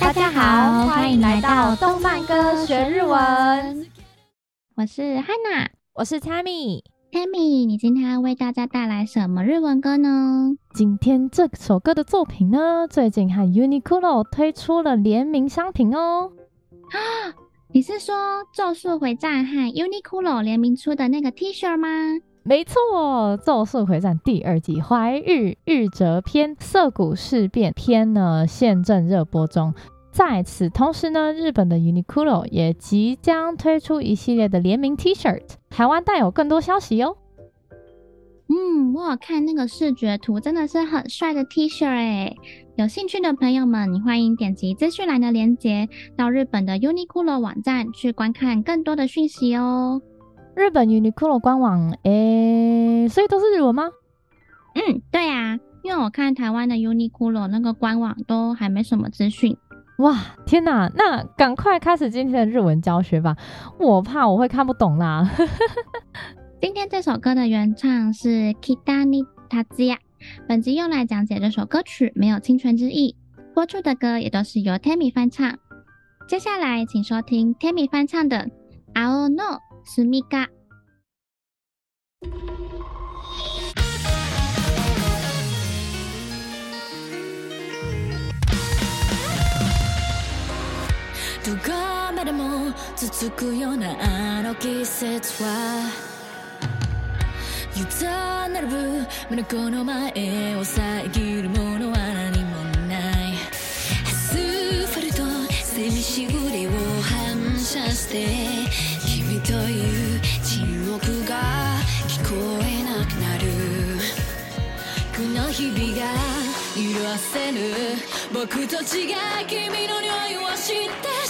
[0.00, 3.86] 大家好，欢迎来到动漫歌学日文。
[4.76, 6.82] 我是 Hana，我是 Tammy。
[7.10, 10.56] Tammy，你今天要为大家带来什么日文歌呢？
[10.72, 16.30] 今天这首歌的作品呢，最近和 Uniqlo 推出了联名商品哦。
[16.90, 17.34] 啊，
[17.72, 18.14] 你是说
[18.54, 21.88] 《咒术回战》和 Uniqlo 联名出的那个 T 恤吗？
[22.48, 29.74] 没错，《咒术回战》第二季怀玉玉折篇涩谷事变篇呢，现正热播中。
[30.10, 37.18] 在此同时呢，日本的 Uniqlo 也即将推出一系列的联名 T-shirt，台湾带有更多消息哟。
[38.48, 42.34] 嗯，我有看那个视觉图，真的是很帅的 T-shirt 哎！
[42.76, 50.00] 有兴趣的朋友们，欢迎点击资讯栏的链接，到日本的 Uniqlo 网站去观看更多的讯息哦。
[50.58, 53.90] 日本 Uniqlo 官网，诶，所以都是日文吗？
[54.74, 59.56] 嗯，对啊，因为我看台湾的 Uniqlo 那个官网都还没什么资讯。
[59.98, 60.90] 哇，天哪！
[60.96, 63.36] 那赶快开始今天的日文教学吧，
[63.78, 65.30] 我怕我会看不懂啦。
[66.60, 69.98] 今天这首歌的原唱是 Kitani Tatsuya，
[70.48, 73.14] 本集用来讲解这首歌曲没有侵权之意，
[73.54, 75.56] 播出的歌也都是由 Tammy 翻唱。
[76.26, 78.38] 接下来请收听 Tammy 翻唱的
[78.92, 80.36] 《青のすみか》。
[91.42, 91.72] どこ
[92.14, 93.96] までも続くような
[94.38, 95.90] あの季节は
[97.74, 105.22] 夜空并ぶ眼の前を遮るものは何もないアスファルト
[105.64, 108.97] 寂しぐれを反射して
[109.48, 111.40] という沈黙が
[112.06, 113.46] 聞こえなくなる。
[115.16, 116.12] この日々が
[116.76, 116.82] 許
[117.16, 117.58] せぬ。
[118.30, 121.27] 僕と违う君の匂いを知ってしまって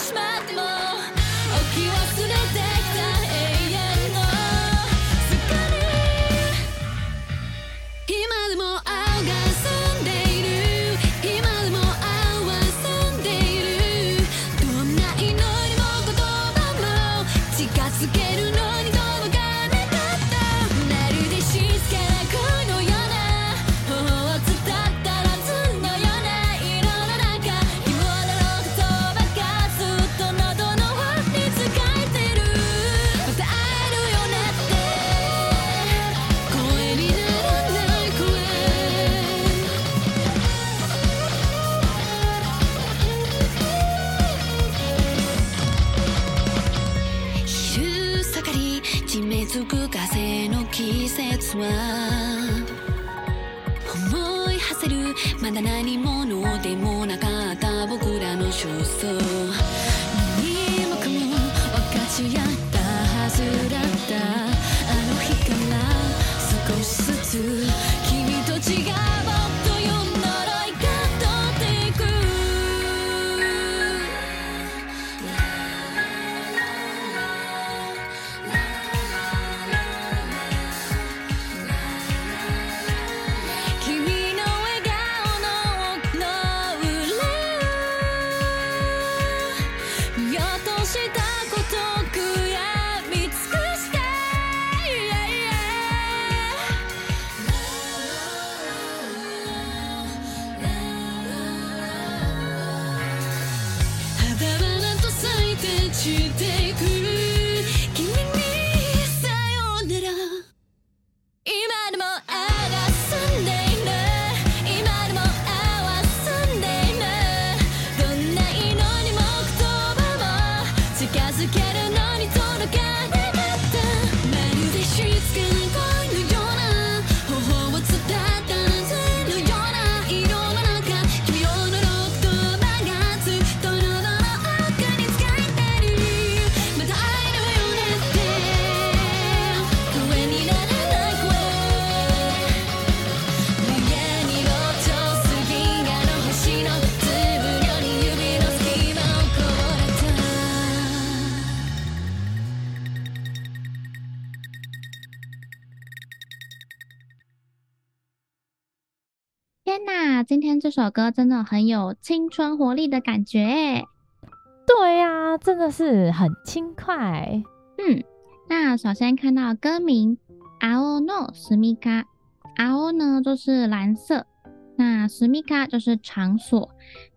[49.48, 51.64] 缔め付く風の季節は
[53.94, 55.14] 思い馳せる。
[55.40, 59.18] まだ何者でもなかった僕らの焦燥
[160.67, 163.85] 这首歌真的很有青春活力的感觉诶。
[164.67, 167.41] 对呀、啊，真的是很轻快。
[167.77, 168.03] 嗯，
[168.49, 170.17] 那首先看到歌名《
[170.59, 172.03] 青のすみか》，
[172.57, 174.25] 青呢就是蓝色，
[174.75, 176.69] 那住みか就是场所，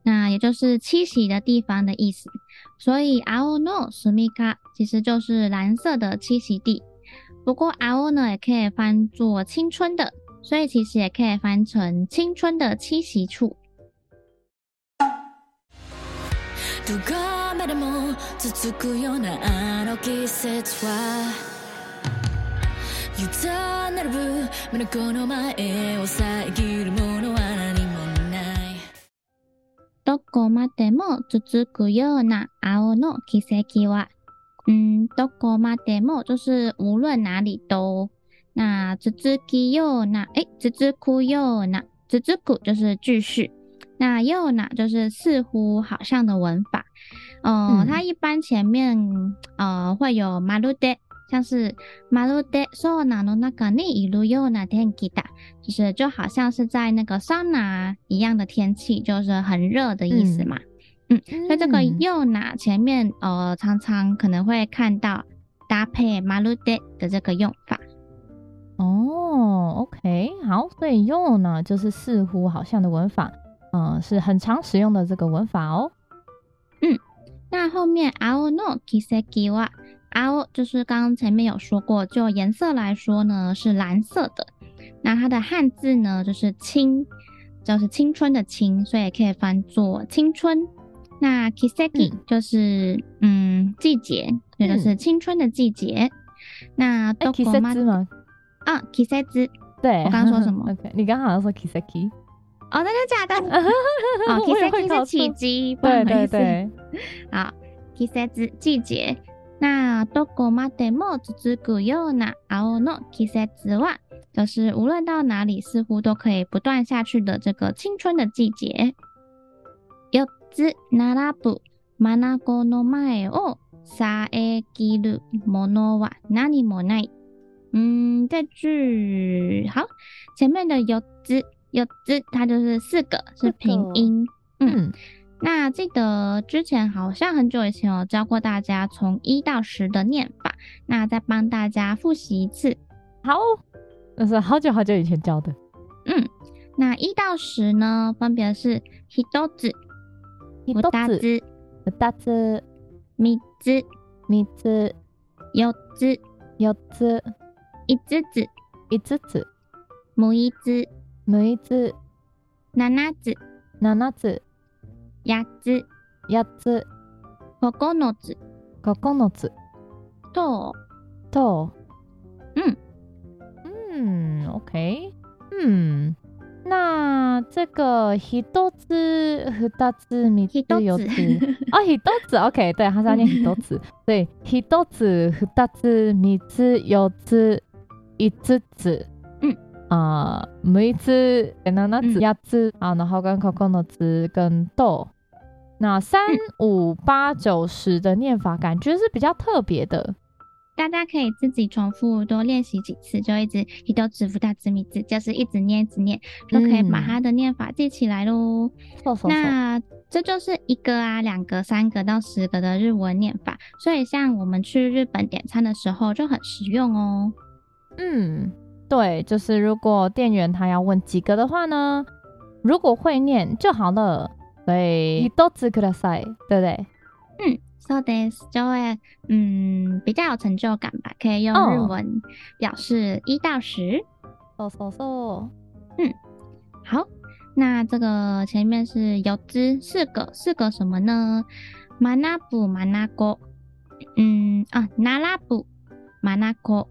[0.04, 2.30] 那也就是栖息的地方的意思。
[2.78, 6.84] 所以青の住みか其实就是蓝色的栖息地。
[7.44, 10.12] 不过青呢也可以翻作青春的，
[10.42, 13.56] 所以其实也可以翻成青春的栖息处。
[16.86, 17.14] どこ
[17.58, 21.32] までも続くようなあの季节は
[23.18, 24.48] 诱导并ぶ
[24.86, 28.76] 眼の前を遮るものは何もない
[30.04, 34.08] どこまでも続くような青の季节は，
[34.68, 38.10] 嗯，どこまでも就是无论哪里都。
[38.54, 43.50] 那続くような，诶，続くような，続く就是继续。
[43.98, 46.84] 那又哪就是似乎好像的文法，
[47.42, 50.98] 呃、嗯，它一般前面呃会有まるで，
[51.30, 51.74] 像是
[52.10, 55.24] まるでそうなの中にいるような天気だ，
[55.62, 60.58] 就是就好像是在那个桑拿一样的天气，就是很热的意思嘛。
[61.08, 65.24] 嗯，嗯，所以这个又哪前面呃常常可能会看到
[65.70, 67.59] 搭配まるで的这个用法。
[68.80, 73.32] 哦，OK，好，所以又哪就是似乎好像的文法。
[73.72, 75.92] 嗯，是很常使用的这个文法哦。
[76.80, 76.98] 嗯，
[77.50, 79.68] 那后面青の季节は，
[80.10, 84.46] 青就是刚刚前面有说过，就颜色来说呢是蓝色的。
[85.02, 87.06] 那它的汉字呢就是青，
[87.64, 90.58] 就是青春的青，所以也可以翻作青春。
[91.20, 91.88] 那季节
[92.26, 96.10] 就是嗯，嗯季节，也就是青春的季节。
[96.10, 98.06] 嗯、那どこまで吗？
[98.64, 99.22] 啊，季节。
[99.82, 100.72] 对，我刚刚说什么？
[100.72, 101.80] Okay, 你刚刚好像说季节。
[102.70, 103.36] 哦，那就假的。
[104.26, 106.04] 哦，季节是奇迹，不好意思。
[106.06, 106.70] 对对对。
[107.30, 107.52] 好，
[107.94, 108.26] 季节
[108.58, 109.16] 季节。
[109.58, 113.48] 那どこまでも続くような青の季节
[113.78, 113.96] は，
[114.34, 118.94] 就是无论到哪里，似乎都可以不断下去的这个青春的季节。
[120.10, 121.60] 四つ并ぶ
[121.98, 122.20] 眼
[122.64, 124.28] の前を遮
[125.00, 127.10] るものは何もない。
[127.72, 129.82] 嗯，这句好，
[130.36, 131.46] 前面的四つ。
[131.72, 134.24] 有字，它就是四个，是平音。
[134.58, 134.92] 这个、嗯，
[135.42, 140.54] 那记得之前好像很久以前有教过大家从一到十的念法，
[140.86, 142.78] 那再帮大家复习一次。
[143.22, 143.36] 好，
[144.16, 145.54] 那是好久好久以前教的。
[146.06, 146.26] 嗯，
[146.78, 149.22] 那一到十呢，分别是一
[149.58, 149.70] つ、
[150.66, 151.42] 二つ、二つ、
[151.98, 152.64] 三つ、
[153.18, 153.84] 三つ、
[155.52, 156.16] 四つ、四
[156.94, 157.22] つ、
[157.91, 157.97] 五
[158.33, 158.47] つ、
[158.89, 159.47] 五つ、
[160.15, 160.87] 六つ。
[161.27, 161.93] 六つ、
[162.73, 163.35] 七つ、
[163.79, 164.41] 七つ、八つ、
[165.25, 165.85] 八つ、
[166.27, 168.37] 九つ、
[168.81, 169.51] 九つ、
[170.33, 170.73] と、
[171.29, 171.71] と、
[172.55, 172.75] 嗯，
[173.93, 175.13] 嗯，OK，
[175.51, 176.15] 嗯，
[176.65, 178.41] 那这个一
[178.71, 181.39] つ、二つ、三つ、四つ，
[181.71, 187.63] 哦，一つ，OK，对，它是要念一つ， 对，一つ、二つ、三つ、四つ、
[188.29, 189.07] 五つ。
[189.89, 195.05] 啊，每次跟那那字呀字啊，然后跟 coco 的字跟豆，
[195.79, 196.21] 那三
[196.59, 200.15] 五八九十的念法感觉是比较特别的，
[200.77, 208.71] 大家可以自己重复多练习几次，就一直一豆子、福大字、米字，就是一直念、一直念，就可以把它的念法记起来喽。
[209.03, 217.33] 嗯、那这就是一个啊、两个、三个到十个的日文念法，所以像我们去日本点餐的时候就很实用哦。
[217.98, 218.52] 嗯。
[218.88, 222.06] 对，就是如果店员他要问几个的话呢，
[222.62, 224.30] 如果会念就好了。
[224.64, 226.86] 对，一つください，对不对？
[227.38, 228.98] 嗯，そうです，就会
[229.28, 232.22] 嗯比较有成就感吧，可以用日文
[232.60, 234.04] 表示一到十。
[234.56, 235.50] 哦，そうそう。
[235.98, 236.14] 嗯，
[236.84, 237.08] 好，
[237.56, 241.44] 那这个前面是有之四个，四个什么呢？
[241.98, 243.38] 学ぶ、学子。
[244.16, 245.04] 嗯啊，并
[245.48, 245.64] ぶ、
[246.22, 246.86] 学子。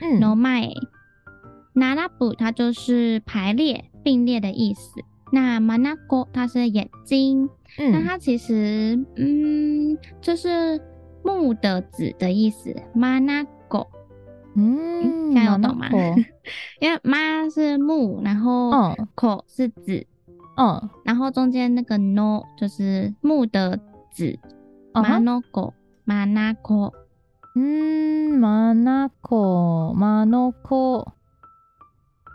[0.00, 0.72] 嗯，の前。
[1.76, 5.00] 并ぶ它就是排列并列的意思。
[5.32, 7.48] 那 manago 它是眼睛，
[7.78, 10.80] 嗯、那它其实嗯就是
[11.24, 12.72] 木的子的意思。
[12.94, 13.88] ，manago
[14.54, 15.88] 嗯，现在有懂吗？
[16.80, 20.06] 因为妈是木，然后口是子，
[20.56, 23.76] 嗯，然后中间那个 no 就是木的
[24.12, 24.38] 子。
[24.92, 25.02] 眼
[27.54, 28.90] 子眼子嗯，眼子
[30.30, 31.12] 眼子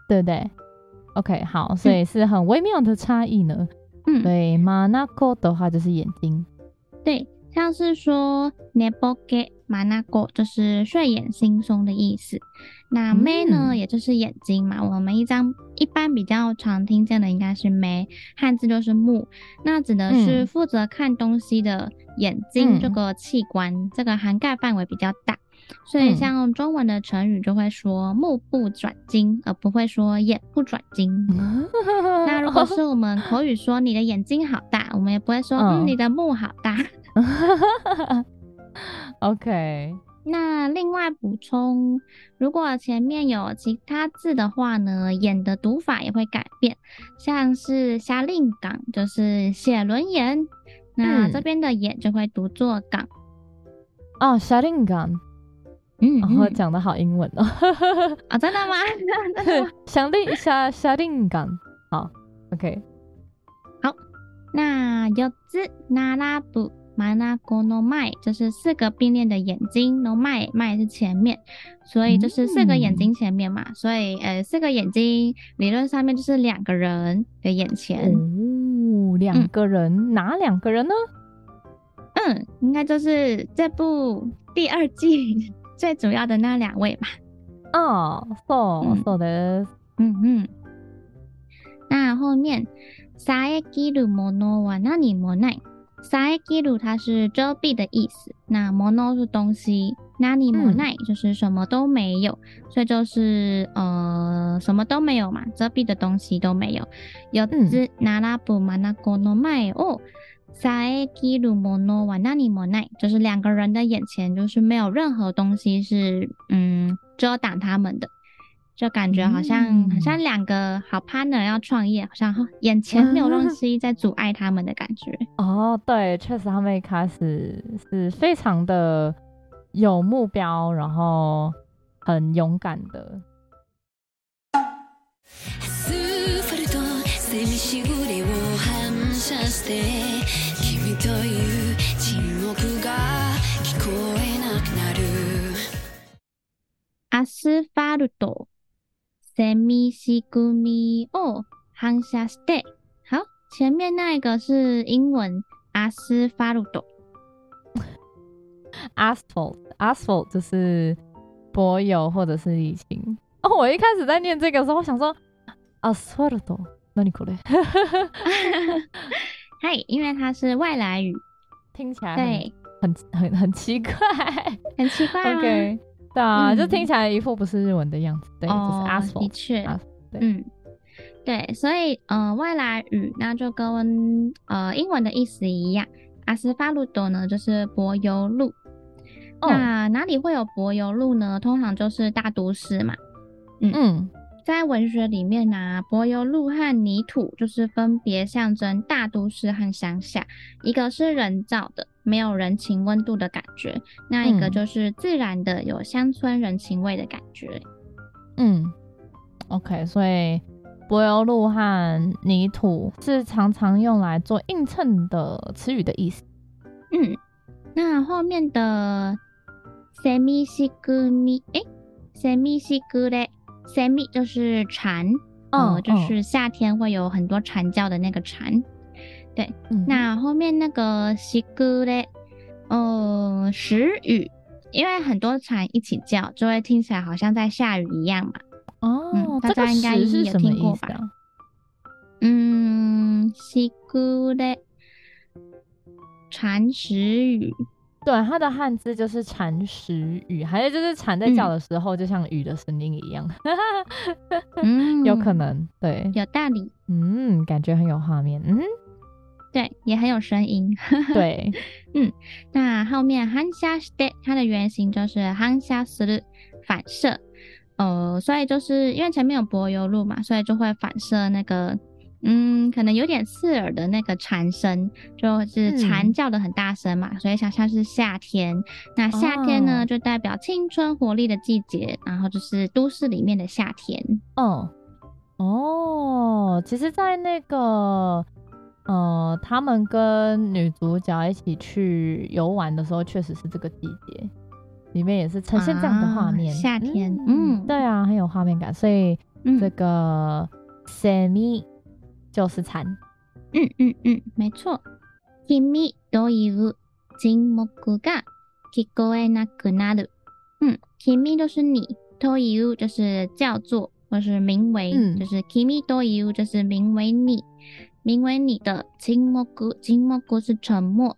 [0.08, 0.50] 对不对
[1.16, 3.68] ？OK，好，所以是很微妙的差异呢。
[4.08, 6.46] 嗯，对，眼子的话就是眼睛。
[7.04, 8.52] 对，像是说
[9.70, 12.40] manako 就是睡眼惺忪的意思。
[12.92, 14.84] 那目呢，嗯、也就是眼睛嘛。
[14.84, 19.28] 我们一张一般比较常听见的应该是目，汉字就是目，
[19.64, 25.38] 那指的是负责看东西的眼睛这个器官，嗯、这个涵盖范围比较大。
[25.86, 31.28] 所以像中文的成语就会说目不转睛，而不会说眼不转睛。
[32.26, 36.76] 那如果是我们口语说你的眼睛好大，我们也不会说嗯，你的目好大。
[39.20, 39.96] OK，
[40.26, 42.00] 那另外补充，
[42.38, 46.78] 如果前面有其他字的话呢，眼的读法也会改变，
[47.18, 50.48] 像是下令港就是写轮眼，
[50.96, 53.08] 那这边的眼就会读作港。
[54.20, 55.12] 哦，下令港，
[56.02, 57.44] 嗯，我讲的好英文哦。
[58.28, 58.76] 啊， 真的吗？
[59.36, 59.70] 真的吗？
[59.86, 61.48] 下令下下令港，
[61.90, 62.10] 好
[62.52, 62.82] ，OK，
[63.82, 63.96] 好，
[64.54, 65.16] 那四
[65.48, 66.72] つ并ぶ。
[66.99, 71.39] マナコの前就是四个并列的眼睛，の前前是前面，
[71.85, 78.15] 所以就是四个眼睛前面嘛，嗯、所以呃四个眼睛理论上面就是两个人的眼前。
[78.15, 80.95] 哦，两个人，嗯、哪两个人呢？
[82.15, 87.09] 嗯，应该就是这部第二季 最主要的那两位吧。
[87.73, 89.69] 哦，そうそうです。
[89.99, 90.49] 嗯嗯。
[91.91, 92.69] 那后面
[93.19, 95.61] 遮きるものは何もない。
[96.03, 106.87] 遮きる它是遮蔽的意思，那もの是东西，何もない就是什么都没有，嗯、所以就是呃什么都没有嘛，遮蔽的东西都没有。
[107.33, 110.03] 四つ并ぶ真子の前を
[110.53, 118.09] 遮きるものは何もない，就是两个人的眼前就是没有任何东西是嗯遮挡他们的。
[118.79, 125.17] 就感觉好像、嗯、好像两个好 partner 要创业，好像眼前没有 东西在阻碍他们的感觉。
[125.37, 129.15] 哦，对，确实他们一开始是非常的
[129.71, 131.53] 有目标，然后
[132.01, 133.21] 很勇敢的。
[147.11, 148.49] アスファルト。
[149.39, 152.63] セミシグミ哦，反射して。
[153.09, 156.85] 好，前面那一个是英文アスファルト，
[158.95, 160.97] asphalt，asphalt 就是
[161.53, 163.19] 柏油或者是沥青。
[163.43, 165.15] 哦，我一开始在念这个时候，我想说
[165.81, 166.59] アスファルト，
[166.95, 167.37] 那你过来。
[169.61, 171.13] 嗨，因为它是外来语，
[171.73, 173.93] 听起来对很很很奇怪，
[174.79, 175.35] 很奇怪。
[175.35, 175.81] OK。
[176.19, 178.31] 对啊，嗯、就听起来一副不是日文的样子。
[178.41, 179.21] 对，哦、就是 asphalt。
[179.21, 179.65] 的确，
[180.11, 180.45] 对嗯，
[181.25, 185.87] 对，所以呃，外来语那就跟呃英文的意思一样。
[186.27, 188.53] アスファルト呢，就是柏油路。
[189.41, 191.39] 哦、那哪里会有柏油路呢？
[191.41, 192.95] 通常就是大都市嘛。
[193.61, 193.73] 嗯。
[193.75, 194.11] 嗯
[194.49, 200.27] 在文学里面呢、啊，柏油路和泥土就是分别象征大都市和乡下，
[200.63, 207.59] 一个是人造的，没有人情温度的感觉，那一个就是自然的，有乡村人情味的感觉。
[208.37, 208.71] 嗯，
[209.49, 210.43] OK，所以
[210.91, 216.23] 柏油路和泥土是常常用来做映衬的词语的意思。
[216.93, 217.17] 嗯，
[217.75, 219.17] 那后面的
[220.03, 221.65] セミシグミ，诶，
[222.15, 223.29] セミシグレ。
[223.29, 223.29] セ
[223.75, 225.07] ミ就是蝉，
[225.53, 228.63] 哦、呃，就是夏天会有很多蝉叫的那个蝉。
[229.35, 232.07] 对，嗯、那后面那个シグレ，
[232.69, 234.31] 呃，时雨，
[234.71, 238.33] 因为很多蝉一起叫，就会听起来好像在下雨一样嘛。
[238.81, 240.89] 哦，嗯、大家应该也听过吧？
[240.89, 241.01] 啊、
[242.21, 244.59] 嗯，シグレ，
[246.31, 247.53] 蝉时雨。
[248.09, 253.27] 对，它的汉字就是蝉时雨，还有就是蝉在叫的时候，就像雨的声音一样。
[254.63, 256.71] 嗯， 有可能，对，有道理。
[256.87, 258.43] 嗯，感觉很有画面。
[258.45, 258.61] 嗯，
[259.55, 260.77] 对，也很有声音。
[261.15, 261.51] 对，
[261.95, 262.13] 嗯，
[262.53, 266.21] 那后面反射して，它的原型就是反射する，
[266.67, 267.19] 反射。
[267.77, 271.79] 呃，所以就是因为前面有柏油路嘛，所以就会反射那个。
[272.22, 278.62] 嗯，可能有点刺耳的那个蝉声，就是蝉叫的很大声嘛，嗯、所以想象是夏天。
[278.98, 284.04] 那夏天呢，哦、就代表青春活力的季节，然后就是都市里面的夏天。
[284.36, 284.70] 哦
[285.38, 288.26] 哦，其实，在那个
[288.86, 294.30] 呃，他们跟女主角一起去游玩的时候，确实是这个季节，
[294.92, 296.54] 里面也是呈现这样的画面。
[296.54, 298.74] 啊、夏天，嗯，嗯对啊，很有画面感。
[298.74, 299.18] 所以
[299.58, 300.50] 这个
[300.86, 301.64] セミ。
[302.33, 302.85] 就是蝉，
[303.53, 304.81] 嗯嗯嗯，没错。
[305.47, 306.75] 君という
[307.19, 308.25] 沈黙が
[308.73, 310.11] 闻こえなくなる。
[310.61, 317.45] 嗯，kimi 就是你，という就是叫做或是名为，嗯、就是 kimi という就是名为你，
[318.03, 318.87] 名为你的。
[318.99, 321.17] 沈黙，沈黙是沉默。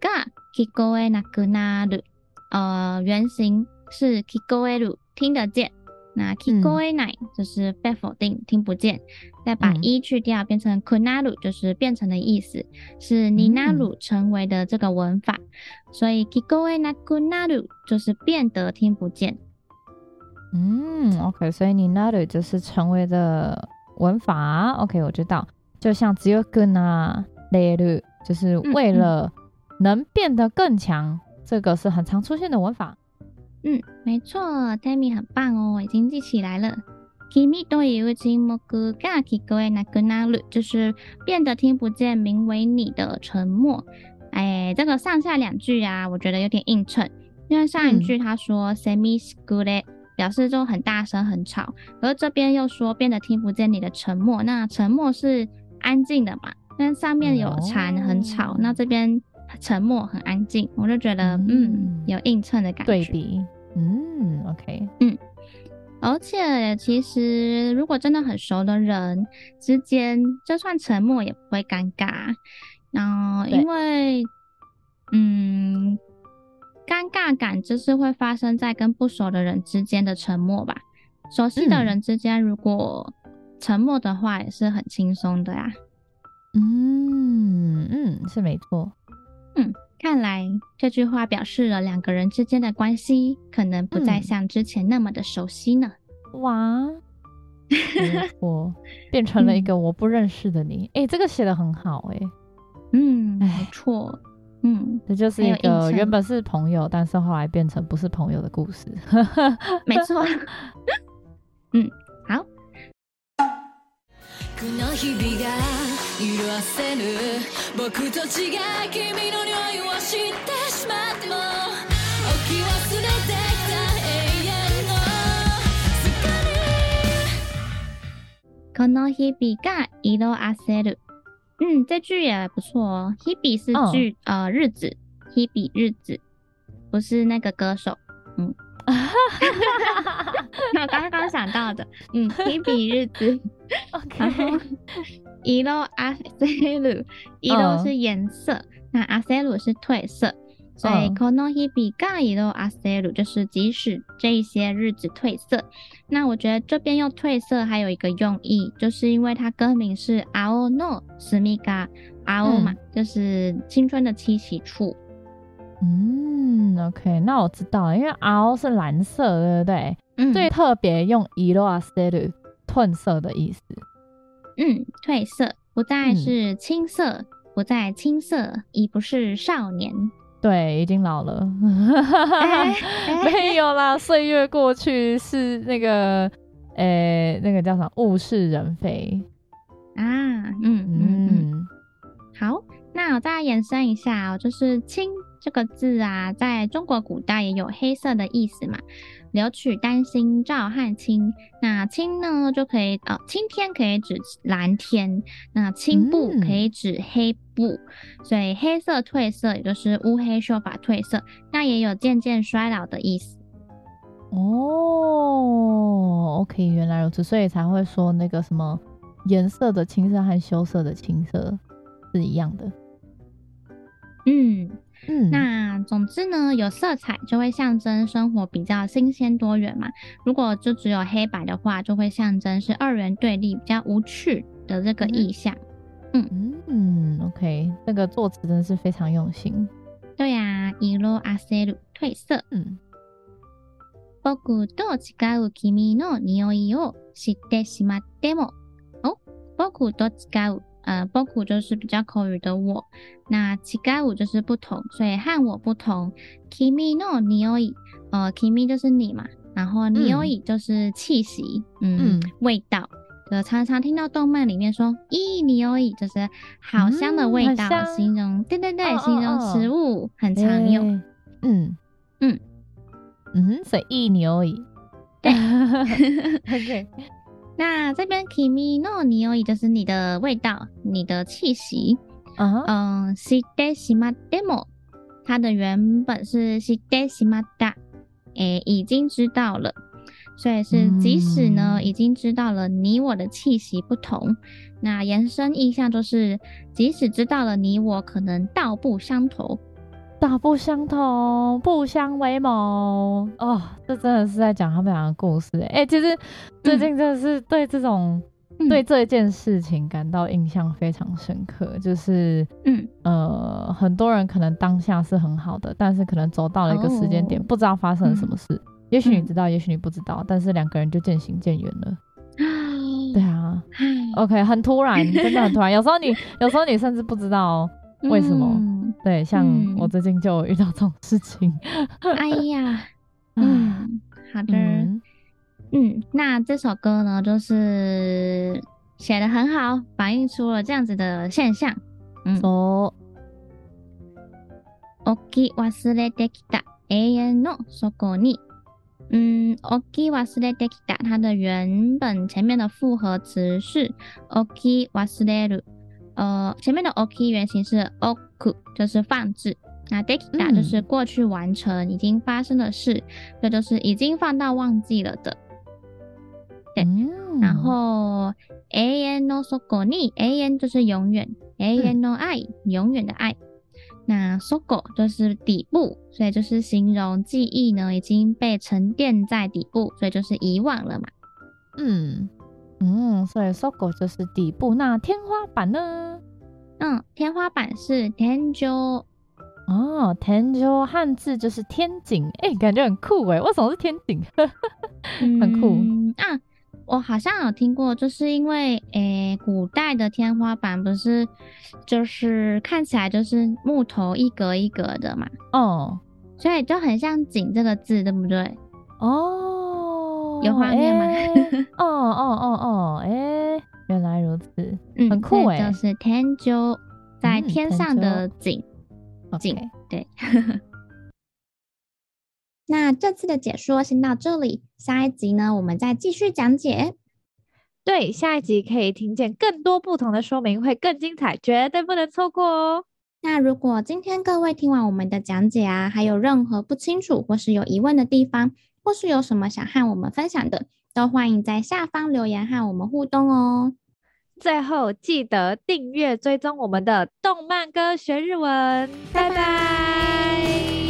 [0.00, 2.02] が闻こえなくなる，
[2.50, 5.72] 呃，原型是闻こえる，听得见。
[6.19, 8.99] 那 kikoe nai 就是被否定，听不见，
[9.45, 12.65] 再把一去掉，变成 kunaru 就是变成的意思，
[12.99, 15.39] 是 ninaru 成为的这个文法，
[15.93, 19.37] 所以 kikoe nakunaru 就是变得听不见。
[20.53, 24.71] 嗯，OK，所以 ninaru 就是成为的文法。
[24.73, 25.47] OK，我知道，
[25.79, 27.23] 就像只有 guna
[27.53, 29.31] leru 就是为了
[29.79, 32.97] 能变得更强，这个是很常出现的文法。
[33.62, 34.40] 嗯，没错，
[34.76, 36.76] Tammy 很棒哦，已经记起来了。
[37.32, 43.84] Kimi という沈黙が闻こえなくなる，就是变得听不见，名为你的沉默。
[44.32, 47.10] 哎，这个上下两句啊，我觉得有点映衬，
[47.48, 49.82] 因为上一句他说 semi skure
[50.16, 55.48] 表示就很大声很吵，而这边又说变得听不见你的沉默，那沉默是
[55.80, 56.52] 安静的嘛？
[56.78, 59.22] 但上面有蝉很吵，那这边。
[59.59, 62.93] 沉默很安静，我就觉得嗯，嗯，有映衬的感觉。
[62.93, 63.43] 对比，
[63.75, 65.17] 嗯，OK，嗯，
[66.01, 69.25] 而且其实如果真的很熟的人
[69.59, 72.33] 之间，就算沉默也不会尴尬。
[72.91, 74.23] 然后因为
[75.11, 75.97] 嗯，
[76.87, 80.75] 尴尬感就是会发生在跟不熟的人之间的沉默吧。
[81.35, 83.13] 熟悉的人之间如果
[83.59, 85.71] 沉默的话，也是很轻松的呀。
[86.55, 88.91] 嗯嗯，是没错。
[89.59, 90.47] 嗯，看来
[90.77, 95.91] 这句话表示了两个人之间的关系可能不再像之前那么的熟悉呢。
[96.33, 96.89] 嗯、哇，
[98.39, 98.73] 我
[99.11, 100.85] 变成了一个我不认识的你。
[100.93, 102.29] 哎、嗯欸，这个写的很好、欸，哎，
[102.93, 104.17] 嗯，没错，
[104.63, 108.87] 嗯，这就是一个原本是朋友，但是后来变成不是朋友的故事。
[109.85, 110.23] 没错，
[111.73, 111.89] 嗯，
[114.58, 114.64] 好。
[128.76, 130.98] この日々が色褪せる。
[131.60, 133.14] 嗯，这句也不错哦。
[133.24, 134.96] 日々是句、哦、呃日子，
[135.36, 136.20] 日々日子
[136.90, 137.96] 不是那个歌手。
[138.36, 138.52] 嗯，
[140.80, 141.86] 我刚刚想到的。
[142.12, 143.40] 嗯，日々日子。
[143.92, 144.60] OK。
[145.44, 147.04] 色あせる，
[147.40, 150.32] 色是颜色，嗯、那あせる是褪色，
[150.76, 155.62] 所以この日々が色あせる就是即使这一些日子褪色。
[156.08, 161.88] 那我觉得这边用褪色还有一个用意，就是因为它歌名是青のすみか
[162.24, 164.96] 青嘛，就是青春的栖息处。
[165.82, 169.96] 嗯，OK，那我知道了，因为青是蓝色，对不对？
[170.16, 172.32] 嗯，所以特别用色あせる
[172.66, 173.60] 褪色的意思。
[174.56, 179.92] 嗯，褪色不再是青涩，嗯、不再青涩，已不是少年。
[180.40, 181.48] 对，已经老了。
[182.40, 186.30] 欸欸、没有啦，岁月过去是那个，
[186.76, 187.90] 诶、欸，那个叫啥？
[187.96, 189.20] 物是人非
[189.96, 190.04] 啊。
[190.04, 191.66] 嗯嗯嗯。
[192.38, 192.62] 好，
[192.99, 195.09] 那我再延伸一下哦，就是青
[195.39, 198.77] 这个字啊，在中国古代也有黑色的意思嘛。
[199.31, 207.79] 留取丹心照汗青，那青呢就可以呃，青天可以指蓝天，那青布可以指黑布，嗯、
[208.25, 213.37] 所以黑色褪色也就是乌黑秀发褪色，那也有渐渐衰老的意思。
[214.31, 215.59] 哦
[216.41, 218.77] ，OK，原来如此，所以才会说那个什么
[219.27, 221.57] 颜色的青色和羞涩的青色
[222.13, 222.69] 是一样的。
[224.26, 224.70] 嗯。
[225.06, 229.90] 嗯，那总之呢，有色彩就会象征生活比较新鲜多元嘛。
[230.24, 235.54] 如果就只有黑白的话，就会象征是二元对立、比较无趣的这个意象。
[236.14, 239.68] 嗯嗯，嗯，OK，这个作词真的是非常用心。
[240.16, 242.42] 对呀、啊，色あせる褪色。
[242.50, 242.78] 嗯。
[244.22, 248.54] 仆と违う君の匂いを知ってしまっても。
[249.02, 249.18] 哦，
[249.58, 250.62] 仆と违う。
[250.88, 252.84] 呃，仆就是比较口语的我，
[253.28, 256.12] 那违う就是不同，所以和我不同。
[256.50, 257.72] 君の匂い，
[258.10, 262.88] 呃，kimi 就是你嘛，然后匂い就是气息，嗯，嗯味道。
[263.30, 266.28] 就常常听到动漫里面说，いい匂い就是
[266.60, 270.88] 好香的味道，嗯、形容，对对对，哦、形容食物、哦、很常用。
[270.88, 271.02] 欸、
[271.40, 271.76] 嗯
[272.20, 272.38] 嗯
[273.34, 274.62] 嗯，所以いい匂い，
[275.22, 275.32] 对，
[276.44, 276.86] OK。
[277.58, 281.96] 那这边 kimi no nioi 就是你的味道，你的气息。
[282.36, 282.64] Uh huh.
[282.66, 284.66] 嗯，知ってしまっても，
[285.24, 287.74] 它的原本是知ってしまった，
[288.34, 289.72] 诶，已经知道了，
[290.36, 294.36] 所以是即使呢、嗯、已经知道了你我的气息不同，
[294.80, 296.40] 那延伸意象就是
[296.72, 299.60] 即使知道了你我可能道不相同。
[300.19, 303.27] 道不相同，不相为谋。
[303.39, 305.85] 哦，这真的是在讲他们俩的故事哎、欸。
[305.85, 306.17] 其实
[306.61, 308.21] 最近真的是对这种、
[308.59, 312.87] 嗯、对这件事情感到印象非常深刻，就是嗯。
[313.03, 318.45] 呃，很多人可能当下是很好的，但是可能走到了一个时间点，哦、不知道发生了什么事。
[318.49, 321.97] 嗯、也许你知道，也许你不知道，但是两个人就渐行渐远了。
[322.37, 323.63] 嗯、对啊
[324.15, 325.71] ，OK，很突然，真的很突然。
[325.71, 327.67] 有时候你，有时候你甚至不知道
[328.02, 328.46] 为什么。
[328.56, 329.44] 嗯对，像
[329.76, 331.52] 我最近就遇到这种事情。
[332.00, 332.80] 嗯、哎呀，
[333.36, 334.00] 嗯，
[334.32, 335.02] 好的，嗯，
[335.72, 338.62] 嗯，那这首歌呢，就是
[338.96, 341.76] 写得很好，反映出了这样子的现象。
[342.24, 342.94] 嗯，哦，
[345.04, 348.38] 置き忘れてきた永远のそこに。
[349.10, 353.92] 嗯，置き忘れてきた，它的原本前面的复合词是
[354.30, 355.62] 置き忘れる。
[356.19, 359.55] 呃，前面的 oki 原型是 oku，就是放置。
[359.89, 363.01] 那 dekita 就是过去完成、嗯、已经发生的事，
[363.41, 365.37] 这就，就是已经放到忘记了的。
[366.75, 368.33] 对，嗯、然后
[368.71, 373.37] an no soko ni an 就是永远，an no ai 永远的爱。
[374.05, 381.07] 那 soko 就是底部，所以就是形容记忆呢已经被沉淀在底部，所以就是遗忘了嘛。
[381.77, 382.27] 嗯。
[382.79, 386.19] 嗯，所以 soko 就是底部，那天花板呢？
[386.79, 394.23] 嗯，天花板是天井哦，天井汉字就是天井，哎、欸，感觉很酷哎，为什么是天井？
[395.39, 396.39] 很酷、嗯、啊！
[396.85, 401.27] 我好像有听过，就是因为诶、欸，古代的天花板不是
[401.85, 405.99] 就是看起来就是木头一格一格的嘛，哦，
[406.37, 408.57] 所以就很像井这个字，对不对？
[408.99, 409.58] 哦。
[410.41, 411.05] 有画面吗？
[411.05, 411.27] 欸、
[411.77, 416.77] 哦哦哦哦，哎、欸，原来如此，嗯，很酷哎，就是天井，
[417.19, 418.63] 在天上的井，
[419.39, 420.07] 井、嗯，对。
[422.67, 426.93] 那这次的解说先到这里，下一集呢，我们再继续讲解。
[427.83, 432.83] 对，下一集可以听见更多不同的说明，会更精彩，绝对不能错过哦。
[433.21, 438.51] 那如果今天各位听完我们的讲解啊，还有任何不清楚或是有疑问的地方，
[438.89, 443.73] 或是有什么想和我们分享的，都欢迎在下方留言和我们互动哦。
[444.39, 449.35] 最后记得订阅追踪我们的动漫歌学日文，拜拜。
[449.35, 450.88] 拜拜。